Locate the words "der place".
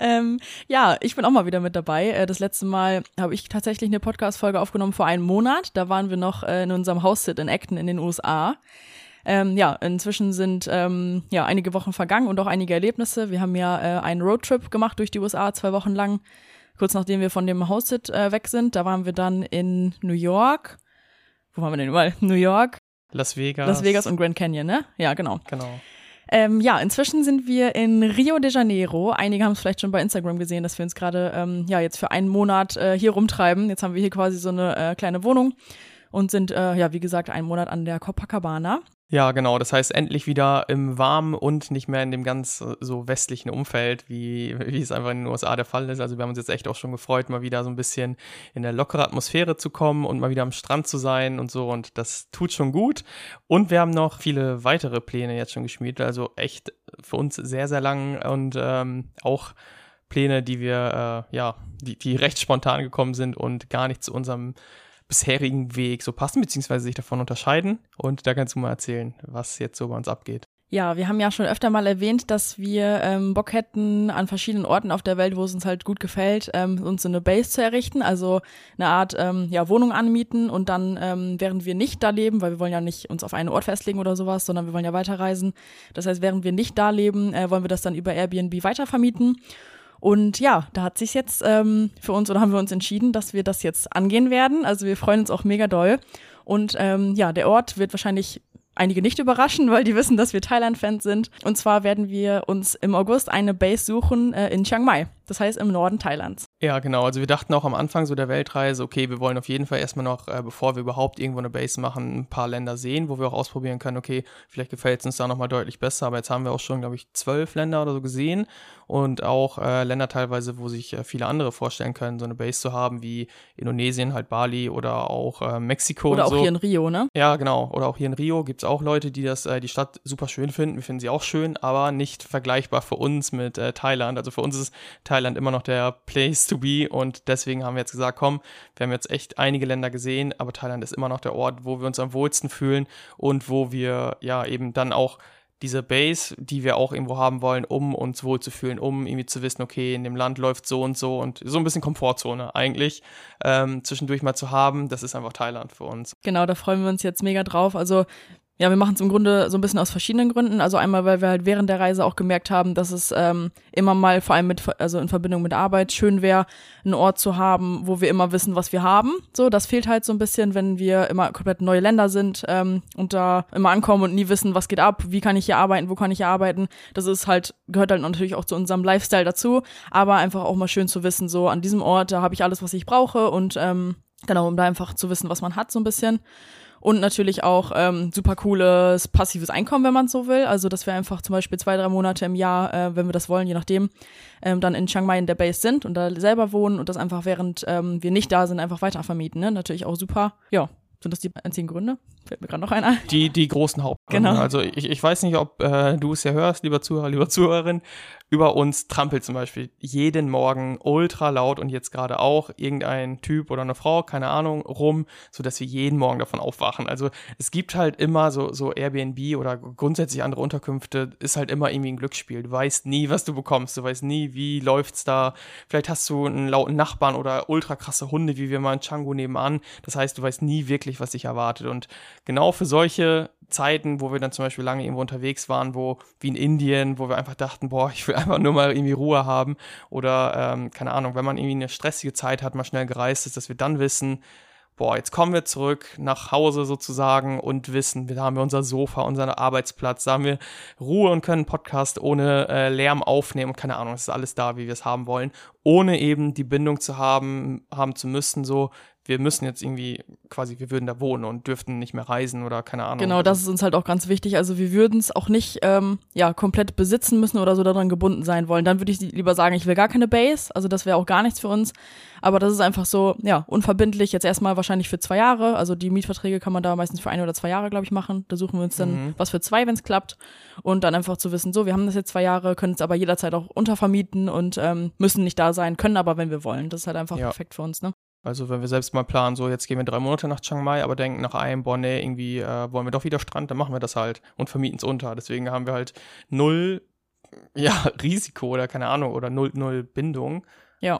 135.62-136.46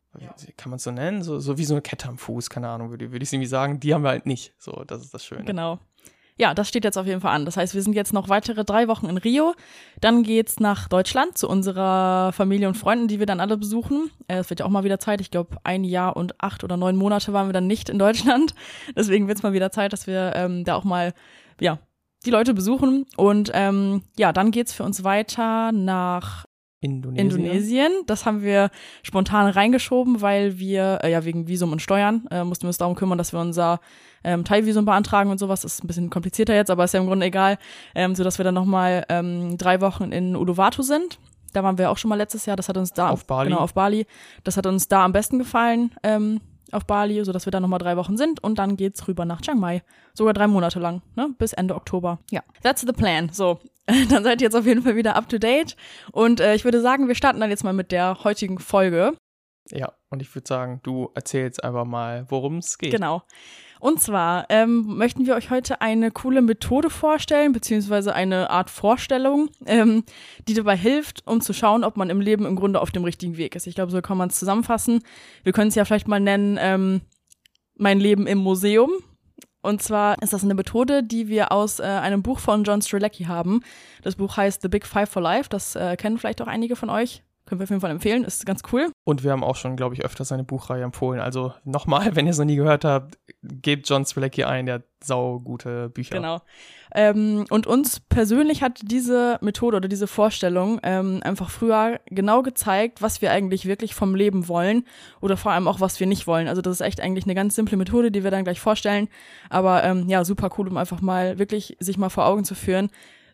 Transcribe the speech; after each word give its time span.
Kann 0.56 0.70
man 0.70 0.78
es 0.78 0.82
so 0.82 0.90
nennen? 0.90 1.22
So, 1.22 1.38
so 1.38 1.56
wie 1.56 1.64
so 1.64 1.74
eine 1.74 1.82
Kette 1.82 2.08
am 2.08 2.18
Fuß, 2.18 2.50
keine 2.50 2.68
Ahnung, 2.68 2.90
würde, 2.90 3.12
würde 3.12 3.22
ich 3.22 3.32
irgendwie 3.32 3.46
sagen. 3.46 3.78
Die 3.78 3.94
haben 3.94 4.02
wir 4.02 4.08
halt 4.08 4.26
nicht. 4.26 4.54
So, 4.58 4.84
das 4.84 5.02
ist 5.02 5.14
das 5.14 5.24
Schöne. 5.24 5.44
Genau 5.44 5.78
ja, 6.38 6.54
das 6.54 6.68
steht 6.68 6.84
jetzt 6.84 6.96
auf 6.96 7.06
jeden 7.06 7.20
Fall 7.20 7.34
an. 7.34 7.44
Das 7.44 7.56
heißt, 7.56 7.74
wir 7.74 7.82
sind 7.82 7.94
jetzt 7.94 8.12
noch 8.12 8.28
weitere 8.28 8.64
drei 8.64 8.86
Wochen 8.86 9.06
in 9.06 9.18
Rio. 9.18 9.54
Dann 10.00 10.22
geht's 10.22 10.60
nach 10.60 10.88
Deutschland 10.88 11.36
zu 11.36 11.48
unserer 11.48 12.32
Familie 12.32 12.68
und 12.68 12.76
Freunden, 12.76 13.08
die 13.08 13.18
wir 13.18 13.26
dann 13.26 13.40
alle 13.40 13.56
besuchen. 13.56 14.10
Äh, 14.28 14.38
es 14.38 14.48
wird 14.48 14.60
ja 14.60 14.66
auch 14.66 14.70
mal 14.70 14.84
wieder 14.84 15.00
Zeit. 15.00 15.20
Ich 15.20 15.32
glaube, 15.32 15.56
ein 15.64 15.82
Jahr 15.82 16.16
und 16.16 16.40
acht 16.40 16.62
oder 16.62 16.76
neun 16.76 16.96
Monate 16.96 17.32
waren 17.32 17.48
wir 17.48 17.52
dann 17.52 17.66
nicht 17.66 17.88
in 17.88 17.98
Deutschland. 17.98 18.54
Deswegen 18.96 19.26
wird's 19.26 19.42
mal 19.42 19.52
wieder 19.52 19.72
Zeit, 19.72 19.92
dass 19.92 20.06
wir 20.06 20.32
ähm, 20.36 20.64
da 20.64 20.76
auch 20.76 20.84
mal, 20.84 21.12
ja, 21.60 21.80
die 22.24 22.30
Leute 22.30 22.54
besuchen. 22.54 23.04
Und 23.16 23.50
ähm, 23.54 24.02
ja, 24.16 24.32
dann 24.32 24.52
geht's 24.52 24.72
für 24.72 24.84
uns 24.84 25.02
weiter 25.02 25.72
nach 25.72 26.46
Indonesien. 26.80 27.30
Indonesien. 27.30 27.92
Das 28.06 28.24
haben 28.24 28.42
wir 28.42 28.70
spontan 29.02 29.48
reingeschoben, 29.50 30.20
weil 30.20 30.58
wir, 30.58 31.00
äh, 31.02 31.10
ja, 31.10 31.24
wegen 31.24 31.48
Visum 31.48 31.72
und 31.72 31.82
Steuern, 31.82 32.26
äh, 32.30 32.44
mussten 32.44 32.64
wir 32.64 32.68
uns 32.68 32.78
darum 32.78 32.94
kümmern, 32.94 33.18
dass 33.18 33.32
wir 33.32 33.40
unser 33.40 33.80
ähm, 34.22 34.44
Teilvisum 34.44 34.84
beantragen 34.84 35.30
und 35.30 35.38
sowas. 35.38 35.62
Das 35.62 35.74
ist 35.74 35.84
ein 35.84 35.88
bisschen 35.88 36.10
komplizierter 36.10 36.54
jetzt, 36.54 36.70
aber 36.70 36.84
ist 36.84 36.94
ja 36.94 37.00
im 37.00 37.06
Grunde 37.06 37.26
egal. 37.26 37.58
Ähm, 37.94 38.14
so 38.14 38.22
dass 38.22 38.38
wir 38.38 38.44
dann 38.44 38.54
nochmal 38.54 39.04
ähm, 39.08 39.58
drei 39.58 39.80
Wochen 39.80 40.12
in 40.12 40.36
Uluwatu 40.36 40.82
sind. 40.82 41.18
Da 41.52 41.64
waren 41.64 41.78
wir 41.78 41.90
auch 41.90 41.98
schon 41.98 42.10
mal 42.10 42.16
letztes 42.16 42.46
Jahr. 42.46 42.56
Das 42.56 42.68
hat 42.68 42.76
uns 42.76 42.92
da 42.92 43.08
auf 43.08 43.26
Bali. 43.26 43.50
Genau, 43.50 43.60
auf 43.60 43.74
Bali. 43.74 44.06
Das 44.44 44.56
hat 44.56 44.66
uns 44.66 44.86
da 44.88 45.04
am 45.04 45.12
besten 45.12 45.38
gefallen. 45.38 45.92
Ähm, 46.02 46.40
auf 46.70 46.84
Bali, 46.86 47.24
so 47.24 47.32
dass 47.32 47.46
wir 47.46 47.50
da 47.50 47.60
nochmal 47.60 47.78
drei 47.78 47.96
Wochen 47.96 48.16
sind 48.16 48.42
und 48.44 48.58
dann 48.58 48.76
geht's 48.76 49.08
rüber 49.08 49.24
nach 49.24 49.40
Chiang 49.40 49.58
Mai. 49.58 49.82
Sogar 50.12 50.34
drei 50.34 50.46
Monate 50.46 50.78
lang, 50.78 51.02
ne? 51.16 51.30
Bis 51.38 51.54
Ende 51.54 51.74
Oktober. 51.74 52.18
Ja. 52.30 52.42
That's 52.62 52.82
the 52.82 52.92
plan. 52.92 53.30
So. 53.32 53.58
dann 54.10 54.24
seid 54.24 54.40
ihr 54.40 54.46
jetzt 54.46 54.54
auf 54.54 54.66
jeden 54.66 54.82
Fall 54.82 54.96
wieder 54.96 55.16
up 55.16 55.28
to 55.28 55.38
date. 55.38 55.76
Und 56.12 56.40
äh, 56.40 56.54
ich 56.54 56.64
würde 56.64 56.80
sagen, 56.80 57.08
wir 57.08 57.14
starten 57.14 57.40
dann 57.40 57.50
jetzt 57.50 57.64
mal 57.64 57.72
mit 57.72 57.90
der 57.90 58.22
heutigen 58.24 58.58
Folge. 58.58 59.14
Ja, 59.70 59.92
und 60.10 60.22
ich 60.22 60.34
würde 60.34 60.48
sagen, 60.48 60.80
du 60.82 61.10
erzählst 61.14 61.62
einfach 61.62 61.84
mal, 61.84 62.26
worum 62.28 62.58
es 62.58 62.78
geht. 62.78 62.92
Genau. 62.92 63.22
Und 63.80 64.00
zwar 64.00 64.46
ähm, 64.48 64.96
möchten 64.96 65.26
wir 65.26 65.36
euch 65.36 65.50
heute 65.50 65.80
eine 65.80 66.10
coole 66.10 66.42
Methode 66.42 66.90
vorstellen, 66.90 67.52
beziehungsweise 67.52 68.12
eine 68.12 68.50
Art 68.50 68.70
Vorstellung, 68.70 69.50
ähm, 69.66 70.04
die 70.48 70.54
dabei 70.54 70.76
hilft, 70.76 71.24
um 71.26 71.40
zu 71.40 71.52
schauen, 71.52 71.84
ob 71.84 71.96
man 71.96 72.10
im 72.10 72.20
Leben 72.20 72.44
im 72.44 72.56
Grunde 72.56 72.80
auf 72.80 72.90
dem 72.90 73.04
richtigen 73.04 73.36
Weg 73.36 73.54
ist. 73.54 73.66
Ich 73.66 73.76
glaube, 73.76 73.92
so 73.92 74.02
kann 74.02 74.18
man 74.18 74.30
es 74.30 74.38
zusammenfassen. 74.38 75.04
Wir 75.44 75.52
können 75.52 75.68
es 75.68 75.76
ja 75.76 75.84
vielleicht 75.84 76.08
mal 76.08 76.18
nennen, 76.18 76.58
ähm, 76.60 77.02
mein 77.76 78.00
Leben 78.00 78.26
im 78.26 78.38
Museum. 78.38 78.90
Und 79.60 79.82
zwar 79.82 80.20
ist 80.22 80.32
das 80.32 80.44
eine 80.44 80.54
Methode, 80.54 81.02
die 81.02 81.28
wir 81.28 81.52
aus 81.52 81.80
äh, 81.80 81.84
einem 81.84 82.22
Buch 82.22 82.38
von 82.38 82.64
John 82.64 82.80
Strelecki 82.80 83.24
haben. 83.24 83.62
Das 84.02 84.16
Buch 84.16 84.36
heißt 84.36 84.62
The 84.62 84.68
Big 84.68 84.86
Five 84.86 85.10
for 85.10 85.22
Life. 85.22 85.48
Das 85.48 85.74
äh, 85.74 85.96
kennen 85.96 86.18
vielleicht 86.18 86.40
auch 86.40 86.46
einige 86.46 86.76
von 86.76 86.90
euch. 86.90 87.22
Können 87.46 87.60
wir 87.60 87.64
auf 87.64 87.70
jeden 87.70 87.80
Fall 87.80 87.90
empfehlen, 87.90 88.24
ist 88.24 88.44
ganz 88.44 88.60
cool. 88.72 88.92
Und 89.08 89.24
wir 89.24 89.32
haben 89.32 89.42
auch 89.42 89.56
schon, 89.56 89.74
glaube 89.74 89.94
ich, 89.94 90.04
öfter 90.04 90.26
seine 90.26 90.44
Buchreihe 90.44 90.82
empfohlen. 90.82 91.18
Also 91.18 91.54
nochmal, 91.64 92.10
wenn 92.14 92.26
ihr 92.26 92.32
es 92.32 92.36
noch 92.36 92.44
nie 92.44 92.56
gehört 92.56 92.84
habt, 92.84 93.18
gebt 93.40 93.88
John 93.88 94.04
Strzelecki 94.04 94.44
ein, 94.44 94.66
der 94.66 94.74
hat 94.74 94.82
saugute 95.02 95.88
Bücher. 95.88 96.16
Genau. 96.16 96.42
Ähm, 96.94 97.46
und 97.48 97.66
uns 97.66 98.00
persönlich 98.00 98.62
hat 98.62 98.80
diese 98.82 99.38
Methode 99.40 99.78
oder 99.78 99.88
diese 99.88 100.08
Vorstellung 100.08 100.78
ähm, 100.82 101.22
einfach 101.24 101.48
früher 101.48 102.00
genau 102.04 102.42
gezeigt, 102.42 103.00
was 103.00 103.22
wir 103.22 103.32
eigentlich 103.32 103.64
wirklich 103.64 103.94
vom 103.94 104.14
Leben 104.14 104.46
wollen 104.46 104.84
oder 105.22 105.38
vor 105.38 105.52
allem 105.52 105.68
auch, 105.68 105.80
was 105.80 105.98
wir 106.00 106.06
nicht 106.06 106.26
wollen. 106.26 106.46
Also 106.46 106.60
das 106.60 106.74
ist 106.74 106.86
echt 106.86 107.00
eigentlich 107.00 107.24
eine 107.24 107.34
ganz 107.34 107.54
simple 107.54 107.78
Methode, 107.78 108.10
die 108.10 108.24
wir 108.24 108.30
dann 108.30 108.44
gleich 108.44 108.60
vorstellen. 108.60 109.08
Aber 109.48 109.84
ähm, 109.84 110.06
ja, 110.10 110.22
super 110.22 110.50
cool, 110.58 110.68
um 110.68 110.76
einfach 110.76 111.00
mal 111.00 111.38
wirklich 111.38 111.78
sich 111.80 111.96
mal 111.96 112.10
vor 112.10 112.26
Augen 112.26 112.44
zu 112.44 112.54
führen, 112.54 112.90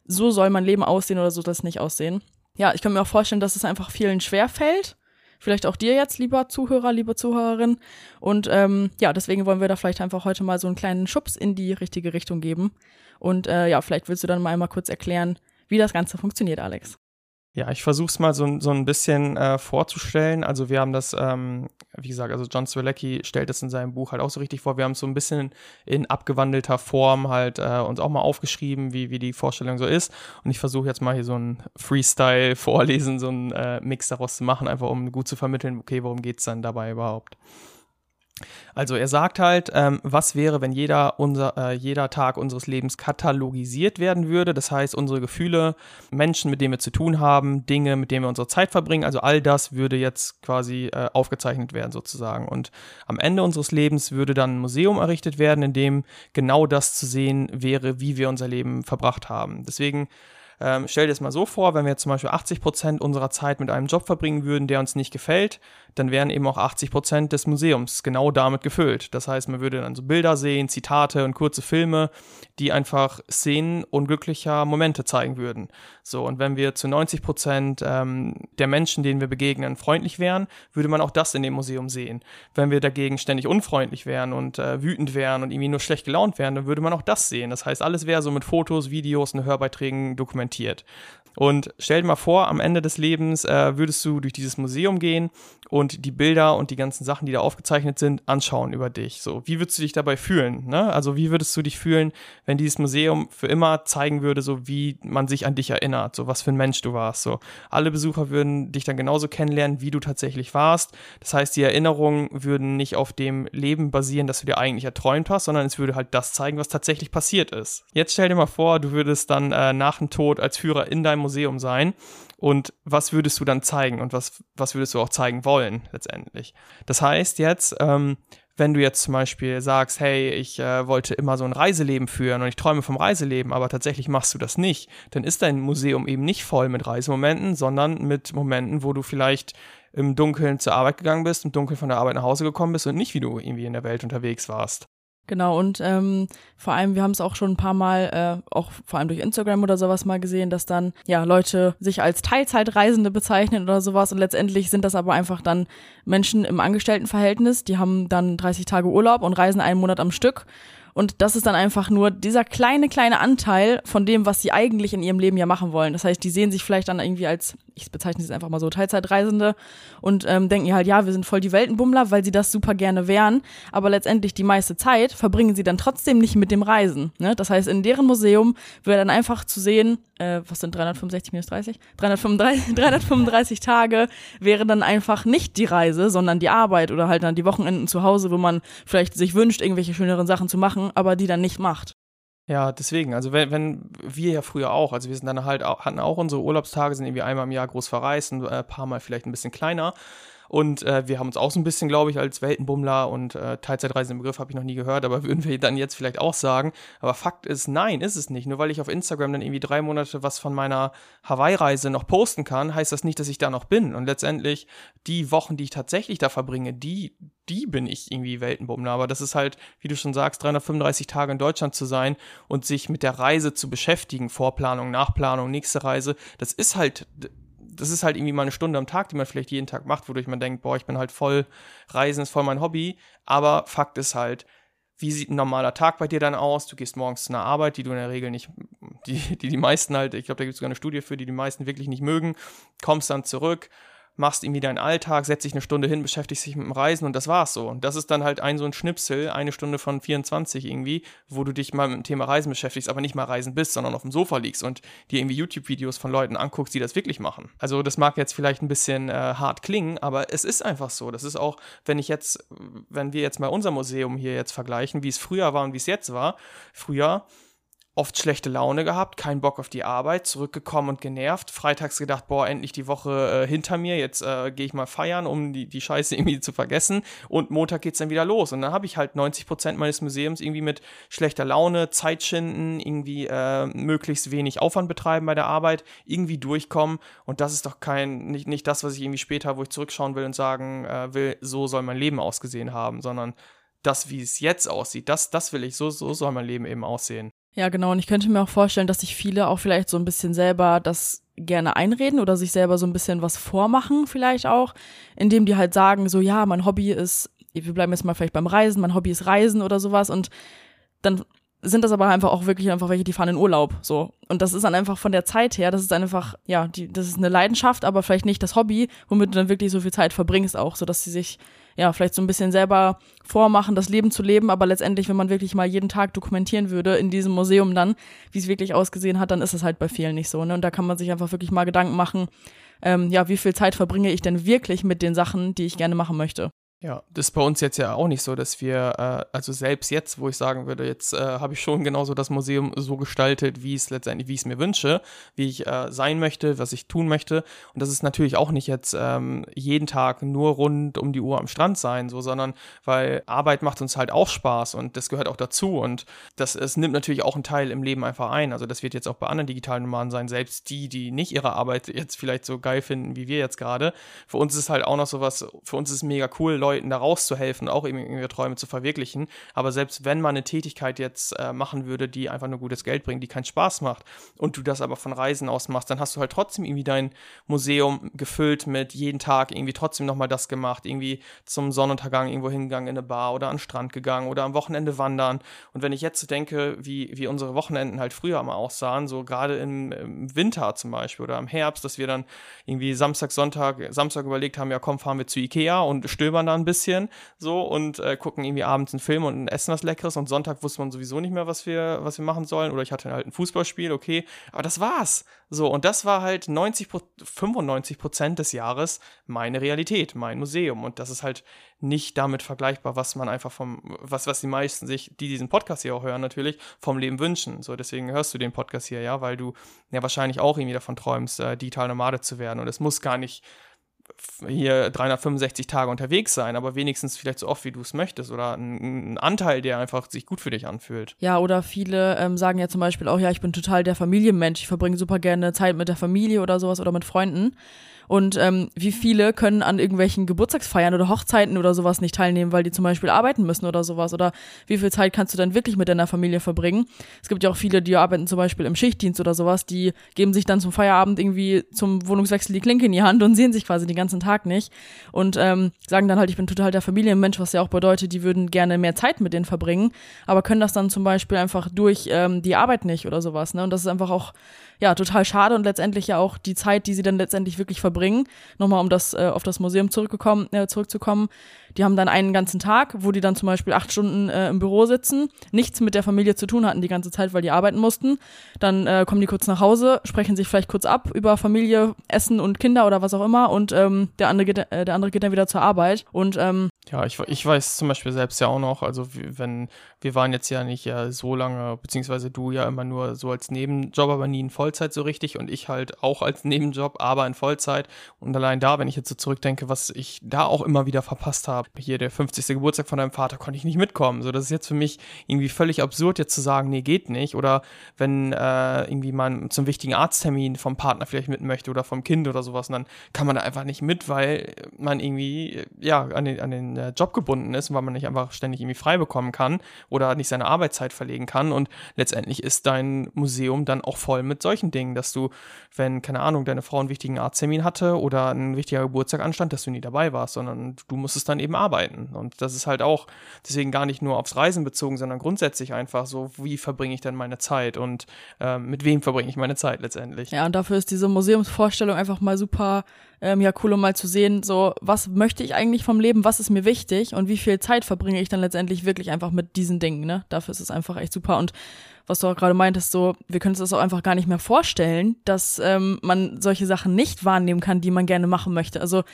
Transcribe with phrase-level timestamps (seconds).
[0.06, 2.22] so soll mein Leben aussehen oder so soll es nicht aussehen
[2.56, 4.96] ja, ich kann mir auch vorstellen, dass es einfach vielen schwer fällt.
[5.44, 7.76] Vielleicht auch dir jetzt, lieber Zuhörer, liebe Zuhörerin.
[8.18, 11.36] Und ähm, ja, deswegen wollen wir da vielleicht einfach heute mal so einen kleinen Schubs
[11.36, 12.72] in die richtige Richtung geben.
[13.18, 15.38] Und äh, ja, vielleicht willst du dann mal einmal kurz erklären,
[15.68, 16.98] wie das Ganze funktioniert, Alex.
[17.56, 20.42] Ja, ich versuche es mal so, so ein bisschen äh, vorzustellen.
[20.42, 24.10] Also wir haben das, ähm, wie gesagt, also John Swilecki stellt es in seinem Buch
[24.10, 24.76] halt auch so richtig vor.
[24.76, 25.50] Wir haben es so ein bisschen
[25.86, 30.12] in abgewandelter Form halt äh, uns auch mal aufgeschrieben, wie, wie die Vorstellung so ist.
[30.42, 34.36] Und ich versuche jetzt mal hier so ein Freestyle vorlesen, so ein äh, Mix daraus
[34.36, 37.36] zu machen, einfach um gut zu vermitteln, okay, worum geht's dann dabei überhaupt.
[38.74, 42.96] Also er sagt halt, ähm, was wäre, wenn jeder, unser, äh, jeder Tag unseres Lebens
[42.98, 44.54] katalogisiert werden würde.
[44.54, 45.76] Das heißt, unsere Gefühle,
[46.10, 49.20] Menschen, mit denen wir zu tun haben, Dinge, mit denen wir unsere Zeit verbringen, also
[49.20, 52.48] all das würde jetzt quasi äh, aufgezeichnet werden sozusagen.
[52.48, 52.72] Und
[53.06, 57.06] am Ende unseres Lebens würde dann ein Museum errichtet werden, in dem genau das zu
[57.06, 59.64] sehen wäre, wie wir unser Leben verbracht haben.
[59.64, 60.08] Deswegen
[60.60, 63.60] ähm, stell dir das mal so vor, wenn wir zum Beispiel 80 Prozent unserer Zeit
[63.60, 65.60] mit einem Job verbringen würden, der uns nicht gefällt,
[65.94, 69.14] dann wären eben auch 80 Prozent des Museums genau damit gefüllt.
[69.14, 72.10] Das heißt, man würde dann so Bilder sehen, Zitate und kurze Filme,
[72.58, 75.68] die einfach Szenen unglücklicher Momente zeigen würden.
[76.02, 80.48] So, und wenn wir zu 90 Prozent ähm, der Menschen, denen wir begegnen, freundlich wären,
[80.72, 82.20] würde man auch das in dem Museum sehen.
[82.54, 86.38] Wenn wir dagegen ständig unfreundlich wären und äh, wütend wären und irgendwie nur schlecht gelaunt
[86.38, 87.50] wären, dann würde man auch das sehen.
[87.50, 90.84] Das heißt, alles wäre so mit Fotos, Videos und Hörbeiträgen dokumentiert.
[91.36, 94.98] Und stell dir mal vor, am Ende des Lebens äh, würdest du durch dieses Museum
[94.98, 95.30] gehen
[95.68, 99.22] und die Bilder und die ganzen Sachen, die da aufgezeichnet sind, anschauen über dich.
[99.22, 100.66] So, wie würdest du dich dabei fühlen?
[100.66, 100.92] Ne?
[100.92, 102.12] Also wie würdest du dich fühlen,
[102.46, 106.26] wenn dieses Museum für immer zeigen würde, so wie man sich an dich erinnert, so
[106.26, 107.22] was für ein Mensch du warst.
[107.22, 110.96] So, alle Besucher würden dich dann genauso kennenlernen, wie du tatsächlich warst.
[111.20, 115.30] Das heißt, die Erinnerungen würden nicht auf dem Leben basieren, das du dir eigentlich erträumt
[115.30, 117.84] hast, sondern es würde halt das zeigen, was tatsächlich passiert ist.
[117.92, 121.02] Jetzt stell dir mal vor, du würdest dann äh, nach dem Tod als Führer in
[121.02, 121.94] deinem Museum sein
[122.44, 126.52] und was würdest du dann zeigen und was, was würdest du auch zeigen wollen letztendlich.
[126.84, 128.18] Das heißt jetzt, ähm,
[128.54, 132.42] wenn du jetzt zum Beispiel sagst, hey, ich äh, wollte immer so ein Reiseleben führen
[132.42, 136.06] und ich träume vom Reiseleben, aber tatsächlich machst du das nicht, dann ist dein Museum
[136.06, 139.54] eben nicht voll mit Reisemomenten, sondern mit Momenten, wo du vielleicht
[139.94, 142.86] im Dunkeln zur Arbeit gegangen bist, im Dunkeln von der Arbeit nach Hause gekommen bist
[142.86, 144.86] und nicht, wie du irgendwie in der Welt unterwegs warst.
[145.26, 146.28] Genau, und ähm,
[146.58, 149.20] vor allem, wir haben es auch schon ein paar Mal, äh, auch vor allem durch
[149.20, 154.12] Instagram oder sowas mal gesehen, dass dann ja Leute sich als Teilzeitreisende bezeichnen oder sowas.
[154.12, 155.66] Und letztendlich sind das aber einfach dann
[156.04, 160.44] Menschen im Angestelltenverhältnis, die haben dann 30 Tage Urlaub und reisen einen Monat am Stück.
[160.94, 164.94] Und das ist dann einfach nur dieser kleine, kleine Anteil von dem, was sie eigentlich
[164.94, 165.92] in ihrem Leben ja machen wollen.
[165.92, 168.70] Das heißt, die sehen sich vielleicht dann irgendwie als, ich bezeichne sie einfach mal so,
[168.70, 169.54] Teilzeitreisende
[170.00, 172.74] und ähm, denken ja halt, ja, wir sind voll die Weltenbummler, weil sie das super
[172.74, 173.42] gerne wären.
[173.72, 177.12] Aber letztendlich die meiste Zeit verbringen sie dann trotzdem nicht mit dem Reisen.
[177.18, 177.34] Ne?
[177.34, 181.46] Das heißt, in deren Museum wäre dann einfach zu sehen, äh, was sind 365 minus
[181.46, 181.78] 30?
[181.96, 184.08] 335, 335 Tage
[184.40, 188.02] wäre dann einfach nicht die Reise, sondern die Arbeit oder halt dann die Wochenenden zu
[188.02, 191.58] Hause, wo man vielleicht sich wünscht, irgendwelche schöneren Sachen zu machen, aber die dann nicht
[191.58, 191.96] macht.
[192.46, 195.98] Ja, deswegen, also wenn, wenn wir ja früher auch, also wir sind dann halt hatten
[195.98, 199.24] auch unsere Urlaubstage, sind irgendwie einmal im Jahr groß verreist, ein äh, paar Mal vielleicht
[199.24, 199.94] ein bisschen kleiner.
[200.54, 203.58] Und äh, wir haben uns auch so ein bisschen, glaube ich, als Weltenbummler und äh,
[203.58, 206.72] Teilzeitreisenden Begriff habe ich noch nie gehört, aber würden wir dann jetzt vielleicht auch sagen.
[207.00, 208.46] Aber Fakt ist, nein, ist es nicht.
[208.46, 210.92] Nur weil ich auf Instagram dann irgendwie drei Monate was von meiner
[211.24, 213.96] Hawaii-Reise noch posten kann, heißt das nicht, dass ich da noch bin.
[213.96, 214.68] Und letztendlich
[215.08, 217.16] die Wochen, die ich tatsächlich da verbringe, die,
[217.48, 218.92] die bin ich irgendwie Weltenbummler.
[218.92, 222.14] Aber das ist halt, wie du schon sagst, 335 Tage in Deutschland zu sein
[222.46, 227.08] und sich mit der Reise zu beschäftigen, Vorplanung, Nachplanung, nächste Reise, das ist halt
[227.74, 230.08] das ist halt irgendwie mal eine Stunde am Tag, die man vielleicht jeden Tag macht,
[230.08, 231.46] wodurch man denkt, boah, ich bin halt voll,
[231.88, 232.98] Reisen ist voll mein Hobby.
[233.24, 234.46] Aber Fakt ist halt,
[234.98, 236.66] wie sieht ein normaler Tag bei dir dann aus?
[236.66, 238.50] Du gehst morgens zu einer Arbeit, die du in der Regel nicht,
[239.06, 241.26] die die, die meisten halt, ich glaube, da gibt es sogar eine Studie für, die
[241.26, 242.36] die meisten wirklich nicht mögen,
[242.82, 243.70] kommst dann zurück,
[244.16, 247.14] machst irgendwie deinen Alltag, setzt dich eine Stunde hin, beschäftigst dich mit dem Reisen und
[247.14, 247.68] das war's so.
[247.68, 251.44] Und das ist dann halt ein so ein Schnipsel, eine Stunde von 24 irgendwie, wo
[251.44, 254.02] du dich mal mit dem Thema Reisen beschäftigst, aber nicht mal Reisen bist, sondern auf
[254.02, 257.50] dem Sofa liegst und dir irgendwie YouTube-Videos von Leuten anguckst, die das wirklich machen.
[257.58, 261.10] Also das mag jetzt vielleicht ein bisschen äh, hart klingen, aber es ist einfach so.
[261.10, 262.46] Das ist auch, wenn ich jetzt,
[262.88, 265.78] wenn wir jetzt mal unser Museum hier jetzt vergleichen, wie es früher war und wie
[265.78, 266.36] es jetzt war.
[266.72, 267.26] Früher
[267.96, 271.52] oft schlechte Laune gehabt, keinen Bock auf die Arbeit, zurückgekommen und genervt.
[271.52, 275.26] Freitags gedacht, boah, endlich die Woche äh, hinter mir, jetzt äh, gehe ich mal feiern,
[275.26, 277.02] um die, die Scheiße irgendwie zu vergessen.
[277.28, 278.52] Und Montag geht's dann wieder los.
[278.52, 282.80] Und dann habe ich halt 90 Prozent meines Museums irgendwie mit schlechter Laune, Zeit schinden,
[282.80, 286.98] irgendwie äh, möglichst wenig Aufwand betreiben bei der Arbeit, irgendwie durchkommen.
[287.26, 290.16] Und das ist doch kein, nicht, nicht das, was ich irgendwie später, wo ich zurückschauen
[290.16, 293.34] will und sagen äh, will, so soll mein Leben ausgesehen haben, sondern
[293.84, 296.82] das, wie es jetzt aussieht, das, das will ich, so, so soll mein Leben eben
[296.82, 297.30] aussehen.
[297.54, 297.92] Ja, genau.
[297.92, 300.80] Und ich könnte mir auch vorstellen, dass sich viele auch vielleicht so ein bisschen selber
[300.80, 304.74] das gerne einreden oder sich selber so ein bisschen was vormachen, vielleicht auch,
[305.16, 308.46] indem die halt sagen, so, ja, mein Hobby ist, wir bleiben jetzt mal vielleicht beim
[308.46, 310.30] Reisen, mein Hobby ist Reisen oder sowas und
[311.02, 311.24] dann
[311.62, 314.12] sind das aber einfach auch wirklich einfach welche, die fahren in Urlaub, so.
[314.28, 317.08] Und das ist dann einfach von der Zeit her, das ist einfach, ja, die, das
[317.08, 320.12] ist eine Leidenschaft, aber vielleicht nicht das Hobby, womit du dann wirklich so viel Zeit
[320.12, 321.38] verbringst auch, so dass sie sich
[321.76, 325.30] ja, vielleicht so ein bisschen selber vormachen, das Leben zu leben, aber letztendlich, wenn man
[325.30, 327.94] wirklich mal jeden Tag dokumentieren würde in diesem Museum dann,
[328.32, 330.54] wie es wirklich ausgesehen hat, dann ist es halt bei vielen nicht so, ne?
[330.54, 332.28] Und da kann man sich einfach wirklich mal Gedanken machen,
[332.82, 335.94] ähm, ja, wie viel Zeit verbringe ich denn wirklich mit den Sachen, die ich gerne
[335.94, 336.50] machen möchte.
[336.84, 339.90] Ja, das ist bei uns jetzt ja auch nicht so, dass wir, äh, also selbst
[339.90, 343.62] jetzt, wo ich sagen würde, jetzt äh, habe ich schon genauso das Museum so gestaltet,
[343.62, 345.00] wie es letztendlich, wie ich es mir wünsche,
[345.34, 347.42] wie ich äh, sein möchte, was ich tun möchte.
[347.72, 351.38] Und das ist natürlich auch nicht jetzt ähm, jeden Tag nur rund um die Uhr
[351.38, 352.52] am Strand sein, so, sondern
[352.84, 355.78] weil Arbeit macht uns halt auch Spaß und das gehört auch dazu.
[355.78, 356.04] Und
[356.36, 358.52] das es nimmt natürlich auch einen Teil im Leben einfach ein.
[358.52, 361.54] Also das wird jetzt auch bei anderen digitalen Nomaden sein, selbst die, die nicht ihre
[361.54, 363.94] Arbeit jetzt vielleicht so geil finden wie wir jetzt gerade.
[364.26, 366.96] Für uns ist halt auch noch sowas, für uns ist mega cool, Leute Leuten da
[366.96, 369.28] rauszuhelfen, auch eben ihre Träume zu verwirklichen.
[369.54, 373.04] Aber selbst wenn man eine Tätigkeit jetzt äh, machen würde, die einfach nur gutes Geld
[373.04, 374.04] bringt, die keinen Spaß macht
[374.38, 377.10] und du das aber von Reisen aus machst, dann hast du halt trotzdem irgendwie dein
[377.46, 382.88] Museum gefüllt mit jeden Tag irgendwie trotzdem nochmal das gemacht, irgendwie zum Sonnenuntergang irgendwo hingegangen
[382.88, 385.40] in eine Bar oder an den Strand gegangen oder am Wochenende wandern.
[385.72, 389.56] Und wenn ich jetzt denke, wie, wie unsere Wochenenden halt früher mal aussahen, so gerade
[389.58, 392.24] im, im Winter zum Beispiel oder im Herbst, dass wir dann
[392.66, 396.54] irgendwie Samstag, Sonntag, Samstag überlegt haben, ja komm, fahren wir zu Ikea und stöbern da
[396.64, 400.28] ein bisschen so und äh, gucken irgendwie abends einen Film und essen was Leckeres und
[400.28, 402.72] Sonntag wusste man sowieso nicht mehr, was wir, was wir machen sollen.
[402.72, 405.24] Oder ich hatte halt ein Fußballspiel, okay, aber das war's.
[405.50, 406.88] So, und das war halt 90,
[407.22, 410.84] 95 Prozent des Jahres meine Realität, mein Museum.
[410.84, 411.44] Und das ist halt
[411.80, 415.82] nicht damit vergleichbar, was man einfach vom, was, was die meisten sich, die diesen Podcast
[415.82, 417.62] hier auch hören, natürlich, vom Leben wünschen.
[417.62, 419.52] So, deswegen hörst du den Podcast hier, ja, weil du
[419.90, 422.58] ja wahrscheinlich auch irgendwie davon träumst, äh, digital Nomade zu werden.
[422.58, 423.44] Und es muss gar nicht
[424.46, 428.56] hier 365 Tage unterwegs sein, aber wenigstens vielleicht so oft, wie du es möchtest oder
[428.56, 431.16] ein, Anteil, der einfach sich gut für dich anfühlt.
[431.20, 434.60] Ja, oder viele ähm, sagen ja zum Beispiel auch, ja, ich bin total der Familienmensch,
[434.60, 437.56] ich verbringe super gerne Zeit mit der Familie oder sowas oder mit Freunden.
[438.08, 442.62] Und ähm, wie viele können an irgendwelchen Geburtstagsfeiern oder Hochzeiten oder sowas nicht teilnehmen, weil
[442.62, 444.14] die zum Beispiel arbeiten müssen oder sowas?
[444.14, 444.32] Oder
[444.66, 446.86] wie viel Zeit kannst du dann wirklich mit deiner Familie verbringen?
[447.22, 450.34] Es gibt ja auch viele, die arbeiten zum Beispiel im Schichtdienst oder sowas, die geben
[450.34, 453.64] sich dann zum Feierabend irgendwie zum Wohnungswechsel die Klinke in die Hand und sehen sich
[453.66, 454.72] quasi den ganzen Tag nicht.
[455.12, 458.22] Und ähm, sagen dann halt, ich bin total der Familienmensch, was ja auch bedeutet, die
[458.22, 459.92] würden gerne mehr Zeit mit denen verbringen,
[460.26, 463.54] aber können das dann zum Beispiel einfach durch ähm, die Arbeit nicht oder sowas.
[463.54, 463.62] Ne?
[463.62, 464.32] Und das ist einfach auch
[464.80, 468.28] ja, total schade und letztendlich ja auch die Zeit, die sie dann letztendlich wirklich verbringen.
[468.58, 471.28] Nochmal, um das äh, auf das Museum zurückgekommen, äh, zurückzukommen.
[471.76, 474.58] Die haben dann einen ganzen Tag, wo die dann zum Beispiel acht Stunden äh, im
[474.58, 477.78] Büro sitzen, nichts mit der Familie zu tun hatten die ganze Zeit, weil die arbeiten
[477.78, 478.18] mussten.
[478.60, 482.40] Dann äh, kommen die kurz nach Hause, sprechen sich vielleicht kurz ab über Familie, Essen
[482.40, 485.22] und Kinder oder was auch immer und ähm, der, andere geht, äh, der andere geht
[485.22, 486.04] dann wieder zur Arbeit.
[486.12, 489.68] Und ähm, ja, ich, ich weiß zum Beispiel selbst ja auch noch, also wenn
[490.00, 493.50] wir waren jetzt ja nicht ja so lange, beziehungsweise du ja immer nur so als
[493.50, 497.32] Nebenjob, aber nie in Vollzeit so richtig und ich halt auch als Nebenjob, aber in
[497.32, 497.88] Vollzeit.
[498.20, 501.48] Und allein da, wenn ich jetzt so zurückdenke, was ich da auch immer wieder verpasst
[501.48, 502.46] habe, hier der 50.
[502.46, 504.22] Geburtstag von deinem Vater, konnte ich nicht mitkommen.
[504.22, 507.34] So, das ist jetzt für mich irgendwie völlig absurd, jetzt zu sagen, nee, geht nicht.
[507.34, 507.62] Oder
[507.96, 512.28] wenn äh, irgendwie man zum wichtigen Arzttermin vom Partner vielleicht mit möchte oder vom Kind
[512.28, 516.40] oder sowas, dann kann man da einfach nicht mit, weil man irgendwie, ja, an den,
[516.40, 519.60] an den äh, Job gebunden ist, weil man nicht einfach ständig irgendwie frei bekommen kann
[519.88, 521.52] oder nicht seine Arbeitszeit verlegen kann.
[521.52, 525.30] Und letztendlich ist dein Museum dann auch voll mit solchen Dingen, dass du,
[525.76, 529.64] wenn, keine Ahnung, deine Frau einen wichtigen Arzttermin hatte oder ein wichtiger Geburtstag anstand, dass
[529.64, 532.10] du nie dabei warst, sondern du musstest dann eben arbeiten.
[532.12, 533.06] Und das ist halt auch
[533.46, 537.14] deswegen gar nicht nur aufs Reisen bezogen, sondern grundsätzlich einfach so, wie verbringe ich denn
[537.14, 538.06] meine Zeit und
[538.40, 540.30] äh, mit wem verbringe ich meine Zeit letztendlich.
[540.30, 542.84] Ja, und dafür ist diese Museumsvorstellung einfach mal super
[543.20, 546.40] ähm, ja cool, um mal zu sehen, so was möchte ich eigentlich vom Leben, was
[546.40, 549.78] ist mir wichtig und wie viel Zeit verbringe ich dann letztendlich wirklich einfach mit diesen
[549.78, 550.04] Dingen.
[550.04, 550.24] Ne?
[550.28, 551.52] Dafür ist es einfach echt super und
[552.06, 554.38] was du auch gerade meintest, so, wir können uns das auch einfach gar nicht mehr
[554.38, 558.80] vorstellen, dass ähm, man solche Sachen nicht wahrnehmen kann, die man gerne machen möchte.
[558.80, 559.04] Also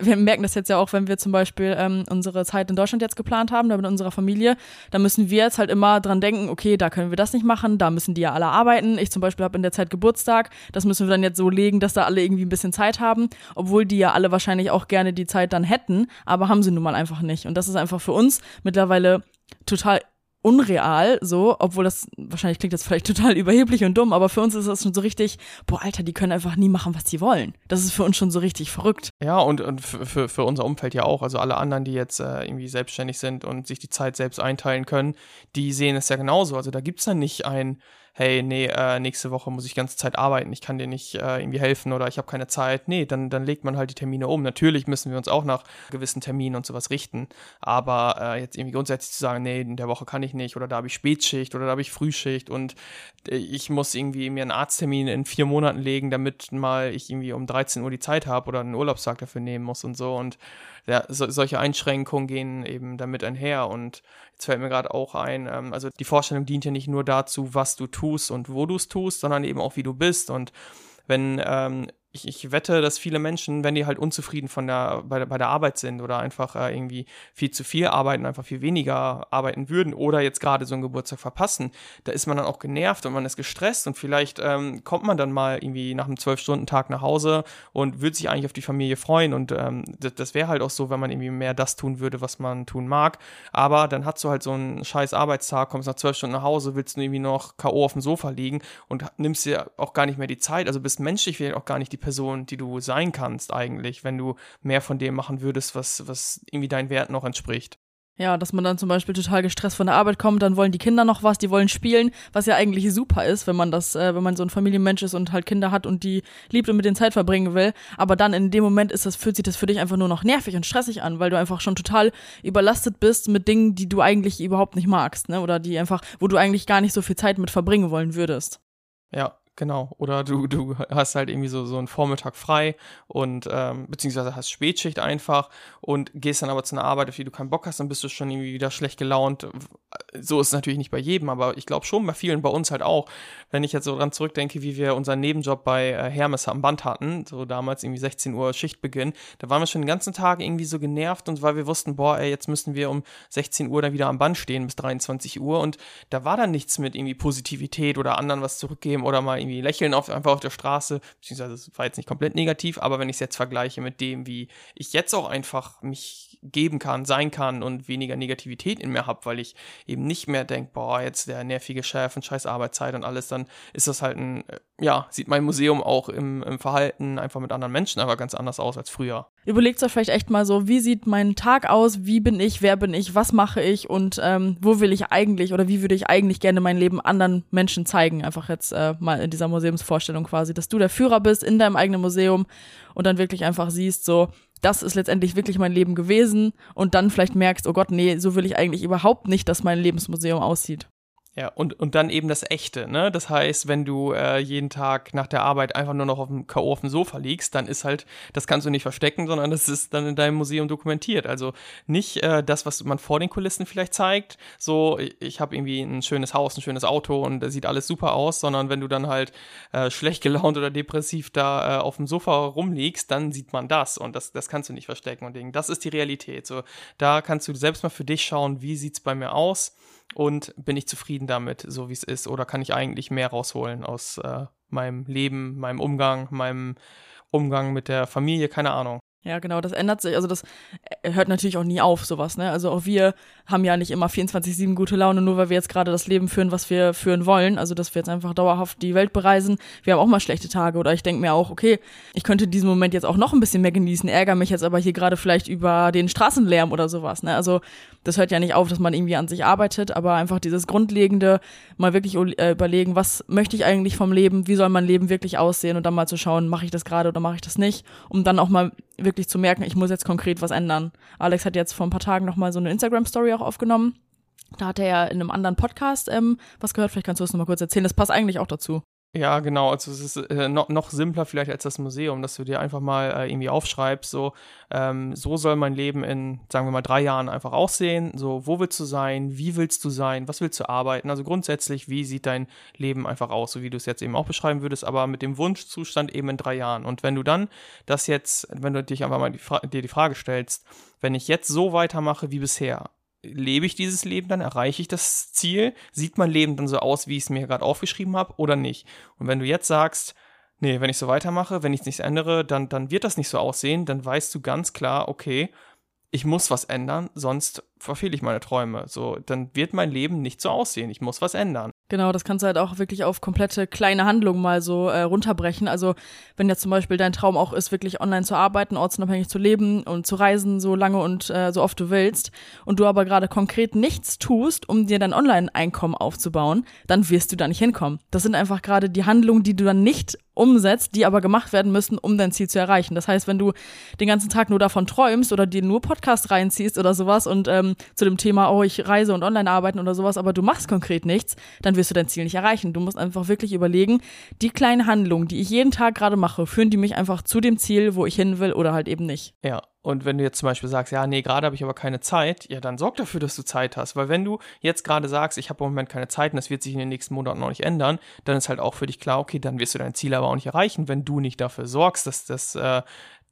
[0.00, 3.02] wir merken das jetzt ja auch, wenn wir zum Beispiel ähm, unsere Zeit in Deutschland
[3.02, 4.56] jetzt geplant haben, da mit unserer Familie,
[4.90, 7.78] da müssen wir jetzt halt immer dran denken, okay, da können wir das nicht machen,
[7.78, 8.98] da müssen die ja alle arbeiten.
[8.98, 11.78] Ich zum Beispiel habe in der Zeit Geburtstag, das müssen wir dann jetzt so legen,
[11.78, 15.12] dass da alle irgendwie ein bisschen Zeit haben, obwohl die ja alle wahrscheinlich auch gerne
[15.12, 17.46] die Zeit dann hätten, aber haben sie nun mal einfach nicht.
[17.46, 19.22] Und das ist einfach für uns mittlerweile
[19.66, 20.00] total
[20.44, 24.54] unreal, so, obwohl das, wahrscheinlich klingt das vielleicht total überheblich und dumm, aber für uns
[24.54, 27.54] ist das schon so richtig, boah, Alter, die können einfach nie machen, was sie wollen.
[27.66, 29.08] Das ist für uns schon so richtig verrückt.
[29.22, 31.22] Ja, und, und für, für unser Umfeld ja auch.
[31.22, 34.84] Also alle anderen, die jetzt äh, irgendwie selbstständig sind und sich die Zeit selbst einteilen
[34.84, 35.14] können,
[35.56, 36.56] die sehen es ja genauso.
[36.56, 37.80] Also da gibt's dann nicht ein,
[38.16, 41.40] hey, nee, äh, nächste Woche muss ich ganze Zeit arbeiten, ich kann dir nicht äh,
[41.40, 42.86] irgendwie helfen oder ich habe keine Zeit.
[42.86, 44.42] Nee, dann, dann legt man halt die Termine um.
[44.42, 47.28] Natürlich müssen wir uns auch nach gewissen Terminen und sowas richten,
[47.60, 50.68] aber äh, jetzt irgendwie grundsätzlich zu sagen, nee, in der Woche kann ich nicht oder
[50.68, 52.76] da habe ich Spätschicht oder da habe ich Frühschicht und
[53.28, 57.32] äh, ich muss irgendwie mir einen Arzttermin in vier Monaten legen, damit mal ich irgendwie
[57.32, 60.38] um 13 Uhr die Zeit habe oder einen Urlaubstag dafür nehmen muss und so und
[60.86, 63.68] ja, so, solche Einschränkungen gehen eben damit einher.
[63.68, 67.04] Und jetzt fällt mir gerade auch ein, ähm, also die Vorstellung dient ja nicht nur
[67.04, 70.30] dazu, was du tust und wo du es tust, sondern eben auch, wie du bist.
[70.30, 70.52] Und
[71.06, 75.18] wenn ähm, ich, ich wette, dass viele Menschen, wenn die halt unzufrieden von der, bei,
[75.18, 78.60] der, bei der Arbeit sind oder einfach äh, irgendwie viel zu viel arbeiten, einfach viel
[78.60, 81.72] weniger arbeiten würden oder jetzt gerade so einen Geburtstag verpassen,
[82.04, 85.16] da ist man dann auch genervt und man ist gestresst und vielleicht ähm, kommt man
[85.16, 88.96] dann mal irgendwie nach einem Zwölf-Stunden-Tag nach Hause und würde sich eigentlich auf die Familie
[88.96, 91.98] freuen und ähm, das, das wäre halt auch so, wenn man irgendwie mehr das tun
[91.98, 93.18] würde, was man tun mag,
[93.52, 96.76] aber dann hast du halt so einen scheiß Arbeitstag, kommst nach zwölf Stunden nach Hause,
[96.76, 97.84] willst du irgendwie noch K.O.
[97.84, 101.00] auf dem Sofa liegen und nimmst dir auch gar nicht mehr die Zeit, also bist
[101.00, 104.82] menschlich vielleicht auch gar nicht die Person, die du sein kannst eigentlich, wenn du mehr
[104.82, 107.78] von dem machen würdest, was, was irgendwie deinen Wert noch entspricht.
[108.16, 110.78] Ja, dass man dann zum Beispiel total gestresst von der Arbeit kommt, dann wollen die
[110.78, 114.14] Kinder noch was, die wollen spielen, was ja eigentlich super ist, wenn man das, äh,
[114.14, 116.84] wenn man so ein Familienmensch ist und halt Kinder hat und die liebt und mit
[116.84, 117.72] denen Zeit verbringen will.
[117.96, 120.22] Aber dann in dem Moment ist das, fühlt sich das für dich einfach nur noch
[120.22, 122.12] nervig und stressig an, weil du einfach schon total
[122.44, 125.40] überlastet bist mit Dingen, die du eigentlich überhaupt nicht magst, ne?
[125.40, 128.60] Oder die einfach, wo du eigentlich gar nicht so viel Zeit mit verbringen wollen würdest.
[129.10, 129.94] Ja, Genau.
[129.98, 132.74] Oder du, du hast halt irgendwie so, so einen Vormittag frei
[133.06, 135.48] und ähm, beziehungsweise hast Spätschicht einfach
[135.80, 138.02] und gehst dann aber zu einer Arbeit, auf die du keinen Bock hast, dann bist
[138.02, 139.46] du schon irgendwie wieder schlecht gelaunt.
[140.20, 142.72] So ist es natürlich nicht bei jedem, aber ich glaube schon bei vielen, bei uns
[142.72, 143.06] halt auch.
[143.50, 146.84] Wenn ich jetzt so dran zurückdenke, wie wir unseren Nebenjob bei äh, Hermes am Band
[146.84, 150.64] hatten, so damals irgendwie 16 Uhr Schichtbeginn, da waren wir schon den ganzen Tag irgendwie
[150.64, 153.92] so genervt und weil wir wussten, boah, ey, jetzt müssen wir um 16 Uhr dann
[153.92, 155.78] wieder am Band stehen bis 23 Uhr und
[156.10, 159.94] da war dann nichts mit irgendwie Positivität oder anderen was zurückgeben oder mal irgendwie lächeln
[159.94, 163.16] auf, einfach auf der Straße, beziehungsweise es war jetzt nicht komplett negativ, aber wenn ich
[163.16, 167.62] es jetzt vergleiche mit dem, wie ich jetzt auch einfach mich geben kann, sein kann
[167.62, 169.54] und weniger Negativität in mir habe, weil ich
[169.86, 173.46] eben nicht mehr denke, boah, jetzt der nervige Chef und scheiß Arbeitszeit und alles, dann
[173.72, 177.52] ist das halt ein, äh, ja, sieht mein Museum auch im, im Verhalten einfach mit
[177.52, 179.28] anderen Menschen aber ganz anders aus als früher.
[179.46, 182.76] Überlegt euch vielleicht echt mal so, wie sieht mein Tag aus, wie bin ich, wer
[182.76, 186.08] bin ich, was mache ich und ähm, wo will ich eigentlich oder wie würde ich
[186.08, 188.24] eigentlich gerne mein Leben anderen Menschen zeigen.
[188.24, 191.76] Einfach jetzt äh, mal in dieser Museumsvorstellung quasi, dass du der Führer bist in deinem
[191.76, 192.46] eigenen Museum
[192.94, 194.28] und dann wirklich einfach siehst, so,
[194.62, 198.34] das ist letztendlich wirklich mein Leben gewesen und dann vielleicht merkst, oh Gott, nee, so
[198.34, 200.88] will ich eigentlich überhaupt nicht, dass mein Lebensmuseum aussieht.
[201.36, 203.10] Ja, und, und dann eben das Echte, ne?
[203.10, 206.46] Das heißt, wenn du äh, jeden Tag nach der Arbeit einfach nur noch auf dem
[206.46, 206.70] K.O.
[206.70, 209.92] auf dem Sofa liegst, dann ist halt, das kannst du nicht verstecken, sondern das ist
[209.94, 211.26] dann in deinem Museum dokumentiert.
[211.26, 211.52] Also
[211.88, 216.02] nicht äh, das, was man vor den Kulissen vielleicht zeigt, so ich, habe irgendwie ein
[216.02, 219.08] schönes Haus, ein schönes Auto und da sieht alles super aus, sondern wenn du dann
[219.08, 219.32] halt
[219.72, 223.98] äh, schlecht gelaunt oder depressiv da äh, auf dem Sofa rumliegst, dann sieht man das
[223.98, 225.50] und das, das kannst du nicht verstecken und Ding.
[225.50, 226.46] Das ist die Realität.
[226.46, 226.62] So,
[226.96, 229.74] da kannst du selbst mal für dich schauen, wie sieht's bei mir aus
[230.14, 233.84] und bin ich zufrieden damit, so wie es ist, oder kann ich eigentlich mehr rausholen
[233.84, 236.76] aus äh, meinem Leben, meinem Umgang, meinem
[237.30, 239.00] Umgang mit der Familie, keine Ahnung.
[239.26, 240.14] Ja, genau, das ändert sich.
[240.14, 240.42] Also das
[241.02, 242.50] äh, hört natürlich auch nie auf, sowas, ne?
[242.50, 243.14] Also auch wir
[243.46, 246.52] haben ja nicht immer 24-7 gute Laune, nur weil wir jetzt gerade das Leben führen,
[246.52, 247.56] was wir führen wollen.
[247.56, 249.56] Also dass wir jetzt einfach dauerhaft die Welt bereisen.
[249.82, 251.80] Wir haben auch mal schlechte Tage oder ich denke mir auch, okay,
[252.12, 254.78] ich könnte diesen Moment jetzt auch noch ein bisschen mehr genießen, ärgere mich jetzt aber
[254.78, 257.34] hier gerade vielleicht über den Straßenlärm oder sowas, ne?
[257.34, 257.62] Also
[258.04, 261.40] das hört ja nicht auf, dass man irgendwie an sich arbeitet, aber einfach dieses Grundlegende,
[261.78, 265.38] mal wirklich äh, überlegen, was möchte ich eigentlich vom Leben, wie soll mein Leben wirklich
[265.38, 267.86] aussehen und dann mal zu schauen, mache ich das gerade oder mache ich das nicht,
[268.10, 270.92] um dann auch mal wirklich zu merken, ich muss jetzt konkret was ändern.
[271.18, 273.98] Alex hat jetzt vor ein paar Tagen noch mal so eine Instagram-Story auch aufgenommen.
[274.58, 276.90] Da hat er ja in einem anderen Podcast ähm, was gehört.
[276.90, 277.84] Vielleicht kannst du das nochmal kurz erzählen.
[277.84, 278.82] Das passt eigentlich auch dazu.
[279.16, 279.70] Ja, genau.
[279.70, 282.80] Also es ist äh, noch, noch simpler vielleicht als das Museum, dass du dir einfach
[282.80, 284.32] mal äh, irgendwie aufschreibst, so,
[284.72, 288.10] ähm, so soll mein Leben in, sagen wir mal, drei Jahren einfach aussehen.
[288.18, 289.38] So, wo willst du sein?
[289.38, 290.26] Wie willst du sein?
[290.26, 291.10] Was willst du arbeiten?
[291.10, 294.26] Also grundsätzlich, wie sieht dein Leben einfach aus, so wie du es jetzt eben auch
[294.26, 296.84] beschreiben würdest, aber mit dem Wunschzustand eben in drei Jahren.
[296.84, 297.48] Und wenn du dann
[297.86, 300.66] das jetzt, wenn du dich einfach mal die dir die Frage stellst,
[301.00, 302.90] wenn ich jetzt so weitermache wie bisher,
[303.24, 304.40] lebe ich dieses Leben dann?
[304.40, 305.74] Erreiche ich das Ziel?
[305.92, 308.86] Sieht mein Leben dann so aus, wie ich es mir gerade aufgeschrieben habe oder nicht?
[309.18, 310.14] Und wenn du jetzt sagst,
[310.60, 313.38] nee, wenn ich so weitermache, wenn ich nichts ändere, dann, dann wird das nicht so
[313.38, 315.50] aussehen, dann weißt du ganz klar, okay,
[316.10, 318.84] ich muss was ändern, sonst verfehle ich meine Träume.
[318.86, 320.90] So, dann wird mein Leben nicht so aussehen.
[320.90, 321.72] Ich muss was ändern.
[321.90, 325.68] Genau, das kannst du halt auch wirklich auf komplette kleine Handlungen mal so äh, runterbrechen.
[325.68, 325.94] Also
[326.34, 329.82] wenn jetzt zum Beispiel dein Traum auch ist, wirklich online zu arbeiten, ortsunabhängig zu leben
[329.82, 332.30] und zu reisen, so lange und äh, so oft du willst,
[332.64, 337.36] und du aber gerade konkret nichts tust, um dir dein Online-Einkommen aufzubauen, dann wirst du
[337.36, 337.98] da nicht hinkommen.
[338.10, 341.72] Das sind einfach gerade die Handlungen, die du dann nicht umsetzt, die aber gemacht werden
[341.72, 342.94] müssen, um dein Ziel zu erreichen.
[342.94, 343.52] Das heißt, wenn du
[344.00, 347.74] den ganzen Tag nur davon träumst oder dir nur Podcast reinziehst oder sowas und ähm,
[347.94, 351.06] zu dem Thema, oh, ich reise und online arbeiten oder sowas, aber du machst konkret
[351.06, 352.72] nichts, dann wirst du dein Ziel nicht erreichen.
[352.72, 354.00] Du musst einfach wirklich überlegen,
[354.42, 357.56] die kleinen Handlungen, die ich jeden Tag gerade mache, führen die mich einfach zu dem
[357.56, 359.34] Ziel, wo ich hin will oder halt eben nicht.
[359.42, 362.00] Ja, und wenn du jetzt zum Beispiel sagst, ja, nee, gerade habe ich aber keine
[362.00, 363.96] Zeit, ja, dann sorg dafür, dass du Zeit hast.
[363.96, 366.62] Weil wenn du jetzt gerade sagst, ich habe im Moment keine Zeit und das wird
[366.62, 369.20] sich in den nächsten Monaten noch nicht ändern, dann ist halt auch für dich klar,
[369.20, 372.06] okay, dann wirst du dein Ziel aber auch nicht erreichen, wenn du nicht dafür sorgst,
[372.06, 372.80] dass das äh,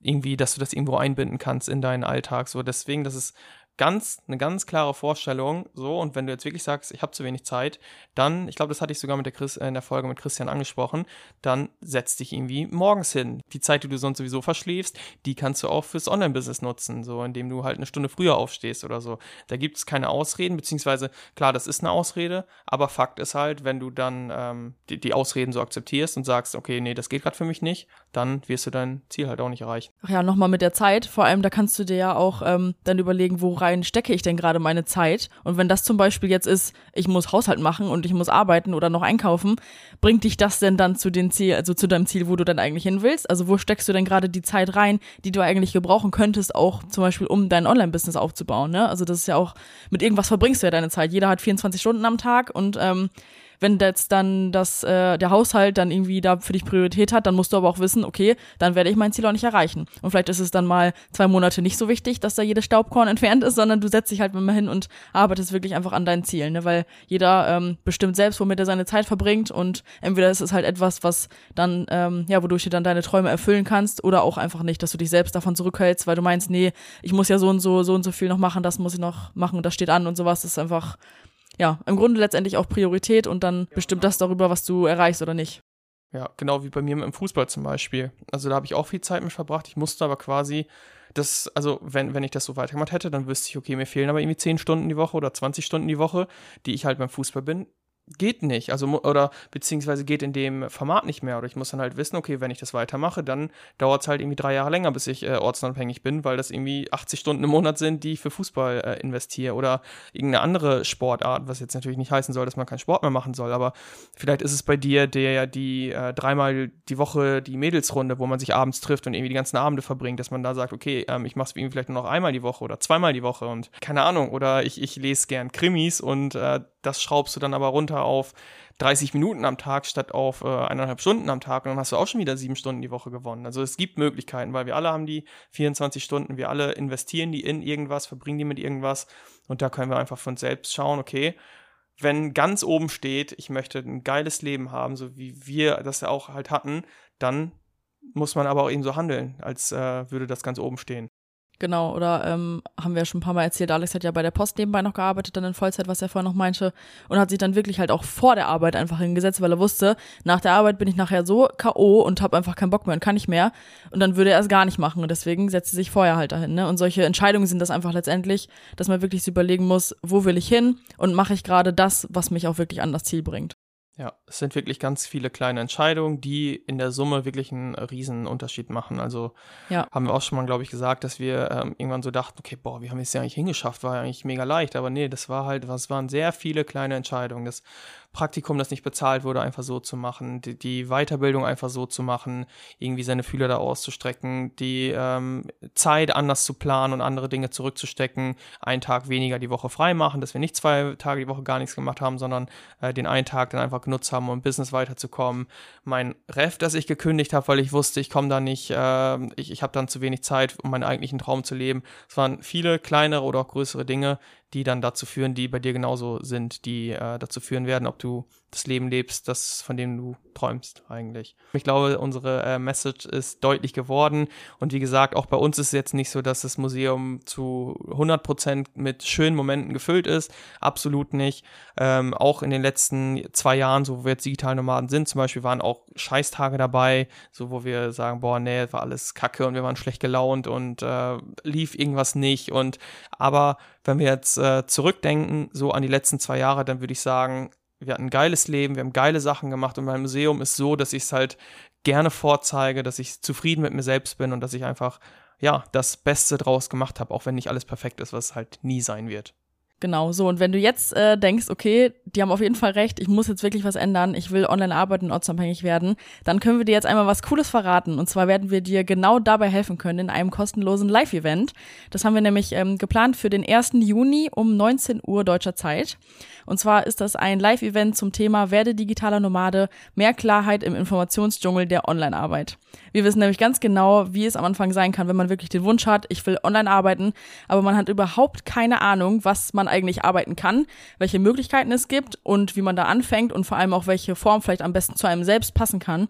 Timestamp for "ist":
3.15-3.35, 21.67-21.81, 23.19-23.35, 36.46-36.75, 49.18-49.29, 60.29-60.40, 63.44-63.55, 70.31-70.40, 80.53-80.59, 114.43-114.53, 223.07-223.43, 225.59-225.69, 230.07-230.33, 250.40-250.57, 258.01-258.12, 276.87-277.01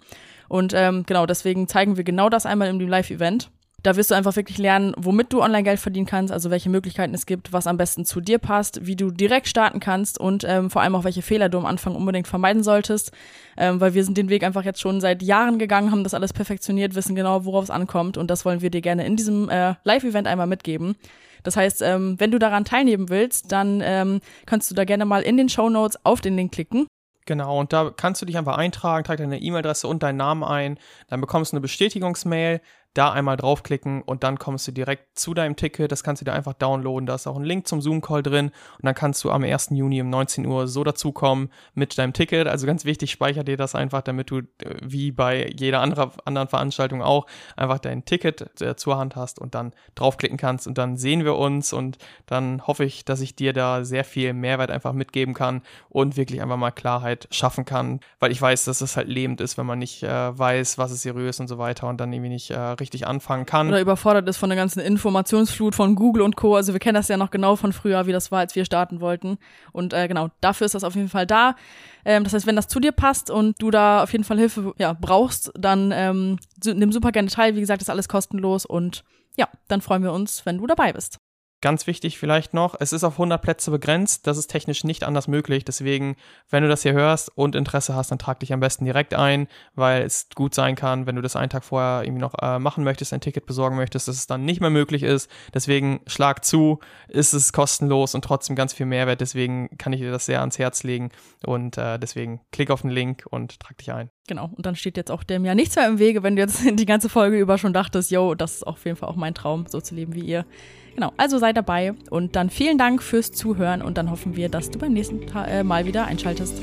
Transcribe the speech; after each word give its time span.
Und 0.48 0.74
ähm, 0.74 1.04
genau 1.06 1.26
deswegen 1.26 1.68
zeigen 1.68 1.96
wir 1.96 2.04
genau 2.04 2.28
das 2.28 2.46
einmal 2.46 2.68
in 2.68 2.78
dem 2.78 2.88
Live-Event. 2.88 3.50
Da 3.82 3.96
wirst 3.96 4.12
du 4.12 4.14
einfach 4.14 4.36
wirklich 4.36 4.58
lernen, 4.58 4.94
womit 4.96 5.32
du 5.32 5.42
Online-Geld 5.42 5.80
verdienen 5.80 6.06
kannst, 6.06 6.32
also 6.32 6.50
welche 6.50 6.70
Möglichkeiten 6.70 7.14
es 7.14 7.26
gibt, 7.26 7.52
was 7.52 7.66
am 7.66 7.76
besten 7.76 8.04
zu 8.04 8.20
dir 8.20 8.38
passt, 8.38 8.86
wie 8.86 8.94
du 8.94 9.10
direkt 9.10 9.48
starten 9.48 9.80
kannst 9.80 10.18
und 10.18 10.44
ähm, 10.44 10.70
vor 10.70 10.82
allem 10.82 10.94
auch 10.94 11.02
welche 11.04 11.22
Fehler 11.22 11.48
du 11.48 11.58
am 11.58 11.66
Anfang 11.66 11.96
unbedingt 11.96 12.28
vermeiden 12.28 12.62
solltest, 12.62 13.10
ähm, 13.56 13.80
weil 13.80 13.94
wir 13.94 14.04
sind 14.04 14.16
den 14.16 14.28
Weg 14.28 14.44
einfach 14.44 14.64
jetzt 14.64 14.80
schon 14.80 15.00
seit 15.00 15.22
Jahren 15.22 15.58
gegangen, 15.58 15.90
haben 15.90 16.04
das 16.04 16.14
alles 16.14 16.32
perfektioniert, 16.32 16.94
wissen 16.94 17.16
genau, 17.16 17.44
worauf 17.44 17.64
es 17.64 17.70
ankommt 17.70 18.16
und 18.16 18.30
das 18.30 18.44
wollen 18.44 18.60
wir 18.60 18.70
dir 18.70 18.82
gerne 18.82 19.04
in 19.04 19.16
diesem 19.16 19.48
äh, 19.48 19.74
Live-Event 19.82 20.28
einmal 20.28 20.46
mitgeben. 20.46 20.94
Das 21.42 21.56
heißt, 21.56 21.82
ähm, 21.82 22.14
wenn 22.18 22.30
du 22.30 22.38
daran 22.38 22.64
teilnehmen 22.64 23.08
willst, 23.08 23.50
dann 23.50 23.80
ähm, 23.84 24.20
kannst 24.46 24.70
du 24.70 24.76
da 24.76 24.84
gerne 24.84 25.04
mal 25.04 25.22
in 25.22 25.36
den 25.36 25.48
Show 25.48 25.68
Notes 25.68 25.98
auf 26.04 26.20
den 26.20 26.36
Link 26.36 26.52
klicken. 26.52 26.86
Genau, 27.24 27.60
und 27.60 27.72
da 27.72 27.92
kannst 27.96 28.20
du 28.20 28.26
dich 28.26 28.36
einfach 28.36 28.58
eintragen, 28.58 29.04
trag 29.04 29.18
deine 29.18 29.40
E-Mail-Adresse 29.40 29.86
und 29.86 30.02
deinen 30.02 30.16
Namen 30.16 30.42
ein, 30.42 30.78
dann 31.08 31.20
bekommst 31.20 31.52
du 31.52 31.56
eine 31.56 31.60
Bestätigungsmail, 31.60 32.60
da 32.94 33.10
einmal 33.10 33.36
draufklicken 33.36 34.02
und 34.02 34.22
dann 34.22 34.38
kommst 34.38 34.68
du 34.68 34.72
direkt 34.72 35.18
zu 35.18 35.32
deinem 35.32 35.56
Ticket. 35.56 35.90
Das 35.90 36.02
kannst 36.02 36.20
du 36.20 36.24
dir 36.24 36.32
einfach 36.32 36.52
downloaden. 36.52 37.06
Da 37.06 37.14
ist 37.14 37.26
auch 37.26 37.36
ein 37.36 37.44
Link 37.44 37.66
zum 37.66 37.80
Zoom-Call 37.80 38.22
drin 38.22 38.46
und 38.48 38.84
dann 38.84 38.94
kannst 38.94 39.24
du 39.24 39.30
am 39.30 39.44
1. 39.44 39.70
Juni 39.70 40.02
um 40.02 40.10
19 40.10 40.46
Uhr 40.46 40.68
so 40.68 40.84
dazukommen 40.84 41.50
mit 41.74 41.96
deinem 41.96 42.12
Ticket. 42.12 42.46
Also 42.48 42.66
ganz 42.66 42.84
wichtig, 42.84 43.10
speicher 43.10 43.44
dir 43.44 43.56
das 43.56 43.74
einfach, 43.74 44.02
damit 44.02 44.30
du 44.30 44.38
äh, 44.38 44.44
wie 44.82 45.10
bei 45.10 45.50
jeder 45.56 45.80
andere, 45.80 46.12
anderen 46.24 46.48
Veranstaltung 46.48 47.02
auch 47.02 47.26
einfach 47.56 47.78
dein 47.78 48.04
Ticket 48.04 48.60
äh, 48.60 48.76
zur 48.76 48.98
Hand 48.98 49.16
hast 49.16 49.38
und 49.38 49.54
dann 49.54 49.72
draufklicken 49.94 50.36
kannst 50.36 50.66
und 50.66 50.76
dann 50.76 50.96
sehen 50.98 51.24
wir 51.24 51.36
uns 51.36 51.72
und 51.72 51.96
dann 52.26 52.66
hoffe 52.66 52.84
ich, 52.84 53.04
dass 53.04 53.20
ich 53.20 53.34
dir 53.34 53.54
da 53.54 53.84
sehr 53.84 54.04
viel 54.04 54.34
Mehrwert 54.34 54.70
einfach 54.70 54.92
mitgeben 54.92 55.32
kann 55.32 55.62
und 55.88 56.16
wirklich 56.16 56.42
einfach 56.42 56.56
mal 56.58 56.70
Klarheit 56.70 57.26
schaffen 57.30 57.64
kann, 57.64 58.00
weil 58.20 58.32
ich 58.32 58.42
weiß, 58.42 58.64
dass 58.64 58.82
es 58.82 58.96
halt 58.96 59.08
lebend 59.08 59.40
ist, 59.40 59.56
wenn 59.56 59.66
man 59.66 59.78
nicht 59.78 60.02
äh, 60.02 60.38
weiß, 60.38 60.76
was 60.76 60.92
ist 60.92 61.02
seriös 61.02 61.40
und 61.40 61.48
so 61.48 61.56
weiter 61.56 61.88
und 61.88 61.98
dann 61.98 62.12
irgendwie 62.12 62.30
nicht 62.30 62.50
äh, 62.50 62.81
richtig 62.82 63.06
anfangen 63.06 63.46
kann. 63.46 63.68
Oder 63.68 63.80
überfordert 63.80 64.28
ist 64.28 64.36
von 64.36 64.50
der 64.50 64.56
ganzen 64.56 64.80
Informationsflut 64.80 65.74
von 65.74 65.94
Google 65.94 66.22
und 66.22 66.36
Co. 66.36 66.56
Also 66.56 66.74
wir 66.74 66.80
kennen 66.80 66.96
das 66.96 67.08
ja 67.08 67.16
noch 67.16 67.30
genau 67.30 67.56
von 67.56 67.72
früher, 67.72 68.06
wie 68.06 68.12
das 68.12 68.30
war, 68.30 68.40
als 68.40 68.54
wir 68.54 68.66
starten 68.66 69.00
wollten. 69.00 69.38
Und 69.72 69.94
äh, 69.94 70.06
genau, 70.08 70.28
dafür 70.40 70.66
ist 70.66 70.74
das 70.74 70.84
auf 70.84 70.94
jeden 70.94 71.08
Fall 71.08 71.26
da. 71.26 71.56
Ähm, 72.04 72.24
das 72.24 72.34
heißt, 72.34 72.46
wenn 72.46 72.56
das 72.56 72.68
zu 72.68 72.80
dir 72.80 72.92
passt 72.92 73.30
und 73.30 73.60
du 73.62 73.70
da 73.70 74.02
auf 74.02 74.12
jeden 74.12 74.24
Fall 74.24 74.38
Hilfe 74.38 74.74
ja, 74.76 74.92
brauchst, 74.92 75.50
dann 75.58 75.92
ähm, 75.94 76.38
nimm 76.64 76.92
super 76.92 77.12
gerne 77.12 77.28
teil. 77.28 77.56
Wie 77.56 77.60
gesagt, 77.60 77.80
ist 77.80 77.90
alles 77.90 78.08
kostenlos 78.08 78.66
und 78.66 79.04
ja, 79.36 79.48
dann 79.68 79.80
freuen 79.80 80.02
wir 80.02 80.12
uns, 80.12 80.44
wenn 80.44 80.58
du 80.58 80.66
dabei 80.66 80.92
bist. 80.92 81.18
Ganz 81.62 81.86
wichtig 81.86 82.18
vielleicht 82.18 82.54
noch, 82.54 82.74
es 82.80 82.92
ist 82.92 83.04
auf 83.04 83.14
100 83.14 83.40
Plätze 83.40 83.70
begrenzt, 83.70 84.26
das 84.26 84.36
ist 84.36 84.48
technisch 84.48 84.82
nicht 84.82 85.04
anders 85.04 85.28
möglich, 85.28 85.64
deswegen, 85.64 86.16
wenn 86.50 86.64
du 86.64 86.68
das 86.68 86.82
hier 86.82 86.92
hörst 86.92 87.30
und 87.36 87.54
Interesse 87.54 87.94
hast, 87.94 88.10
dann 88.10 88.18
trag 88.18 88.40
dich 88.40 88.52
am 88.52 88.58
besten 88.58 88.84
direkt 88.84 89.14
ein, 89.14 89.46
weil 89.76 90.02
es 90.02 90.26
gut 90.34 90.56
sein 90.56 90.74
kann, 90.74 91.06
wenn 91.06 91.14
du 91.14 91.22
das 91.22 91.36
einen 91.36 91.50
Tag 91.50 91.62
vorher 91.62 92.02
irgendwie 92.02 92.20
noch 92.20 92.34
äh, 92.42 92.58
machen 92.58 92.82
möchtest, 92.82 93.12
ein 93.12 93.20
Ticket 93.20 93.46
besorgen 93.46 93.76
möchtest, 93.76 94.08
dass 94.08 94.16
es 94.16 94.26
dann 94.26 94.44
nicht 94.44 94.60
mehr 94.60 94.70
möglich 94.70 95.04
ist, 95.04 95.30
deswegen 95.54 96.00
schlag 96.08 96.44
zu, 96.44 96.80
ist 97.06 97.32
es 97.32 97.52
kostenlos 97.52 98.16
und 98.16 98.24
trotzdem 98.24 98.56
ganz 98.56 98.72
viel 98.72 98.86
Mehrwert, 98.86 99.20
deswegen 99.20 99.70
kann 99.78 99.92
ich 99.92 100.00
dir 100.00 100.10
das 100.10 100.26
sehr 100.26 100.40
ans 100.40 100.58
Herz 100.58 100.82
legen 100.82 101.10
und 101.46 101.78
äh, 101.78 101.96
deswegen 101.96 102.40
klick 102.50 102.72
auf 102.72 102.82
den 102.82 102.90
Link 102.90 103.24
und 103.30 103.60
trag 103.60 103.78
dich 103.78 103.92
ein. 103.92 104.10
Genau, 104.26 104.50
und 104.52 104.66
dann 104.66 104.74
steht 104.74 104.96
jetzt 104.96 105.12
auch 105.12 105.22
dem 105.22 105.44
ja 105.44 105.54
nichts 105.54 105.76
mehr 105.76 105.86
im 105.86 106.00
Wege, 106.00 106.24
wenn 106.24 106.34
du 106.34 106.42
jetzt 106.42 106.60
die 106.72 106.86
ganze 106.86 107.08
Folge 107.08 107.38
über 107.38 107.56
schon 107.56 107.72
dachtest, 107.72 108.10
yo, 108.10 108.34
das 108.34 108.56
ist 108.56 108.66
auf 108.66 108.84
jeden 108.84 108.96
Fall 108.96 109.08
auch 109.08 109.14
mein 109.14 109.34
Traum, 109.34 109.66
so 109.68 109.80
zu 109.80 109.94
leben 109.94 110.16
wie 110.16 110.24
ihr. 110.24 110.44
Genau, 110.94 111.12
also 111.16 111.38
sei 111.38 111.52
dabei 111.52 111.94
und 112.10 112.36
dann 112.36 112.50
vielen 112.50 112.78
Dank 112.78 113.02
fürs 113.02 113.32
Zuhören 113.32 113.82
und 113.82 113.96
dann 113.96 114.10
hoffen 114.10 114.36
wir, 114.36 114.48
dass 114.48 114.70
du 114.70 114.78
beim 114.78 114.92
nächsten 114.92 115.26
Ta 115.26 115.46
äh, 115.46 115.64
Mal 115.64 115.86
wieder 115.86 116.06
einschaltest. 116.06 116.60